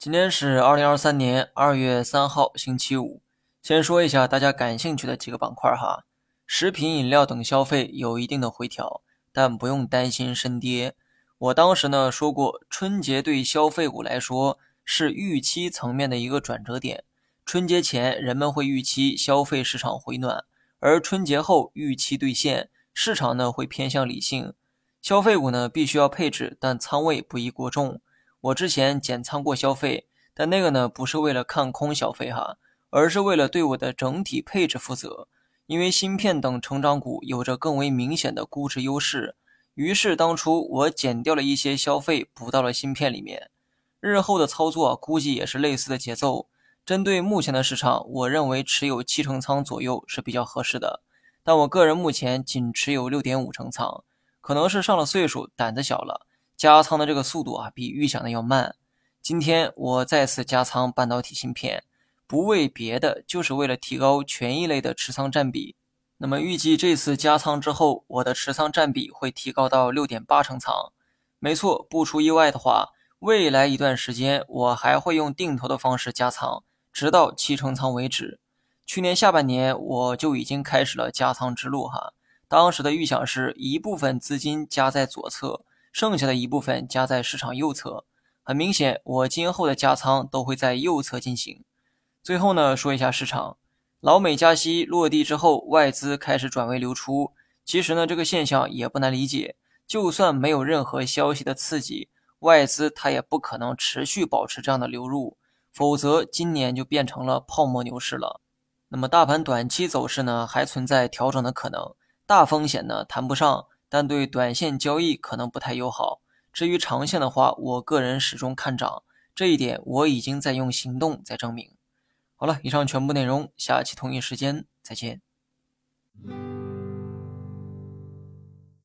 [0.00, 3.20] 今天是二零二三年二月三号，星期五。
[3.60, 6.04] 先说一下大家感兴趣的几个板块哈，
[6.46, 10.94] 食品饮料等消费有一定的回调，但不用担心深跌。
[11.38, 17.02] 我当时呢说过，春节对消费股来说是预期层面的一个转折点。
[17.44, 20.44] 春节前人们会预期消费市场回暖，
[20.78, 24.54] 而春节后预期兑现，市场呢会偏向理性。
[25.02, 28.00] 消费股呢必须要配置，但仓位不宜过重。
[28.40, 32.56] 我之前减仓过消费，但那个呢不是为了看空消费哈，
[32.90, 35.28] 而是为了对我的整体配置负责。
[35.66, 39.36] 因为芯片等成长股有着更为明显的估值优势，
[39.74, 43.50] 于是当初我减掉了一些消费，补到了芯片里面。
[44.00, 46.48] 日后的操作估计也是类似的节奏。
[46.86, 51.02] 针对目前的市场，我认为持有七成仓左右是比较合适的。
[51.42, 54.04] 但我个人目前仅持有六点五成仓，
[54.40, 56.26] 可能是上了岁数，胆子小了。
[56.58, 58.74] 加仓的这个速度啊，比预想的要慢。
[59.22, 61.84] 今天我再次加仓半导体芯片，
[62.26, 65.76] 不为别的，就是为了提高权益类的持仓占比。
[66.16, 70.92] 那么预计这次加仓之后，我的持仓占比会提高到六点八成仓。
[71.38, 72.88] 没错，不出意外的话，
[73.20, 78.40] 未来一段时间我还会用定投的方式加仓，直到七成仓为止。
[78.84, 82.14] 去年下半年我就已经开始了加仓之路哈，
[82.48, 85.60] 当时的预想是一部分资金加在左侧。
[85.98, 88.04] 剩下的一部分加在市场右侧，
[88.44, 91.64] 很明显，我今后的加仓都会在右侧进行。
[92.22, 93.56] 最后呢，说一下市场，
[93.98, 97.32] 老美加息落地之后，外资开始转为流出。
[97.64, 99.56] 其实呢，这个现象也不难理解，
[99.88, 105.36] 就算没有任何消息的刺激，外资它也不可能持续保持这样的流入，
[105.72, 108.40] 否则今年就变成了泡沫牛市了。
[108.90, 113.66] 那么大盘短期走势呢，还存在调整的可能，大风险呢谈不上。
[113.88, 116.20] 但对短线交易可能不太友好。
[116.52, 119.02] 至于长线的话我个人始终看涨
[119.34, 121.70] 这一点我已经在用行动在证明。
[122.34, 125.20] 好了以上全部内容下期同一时间再见。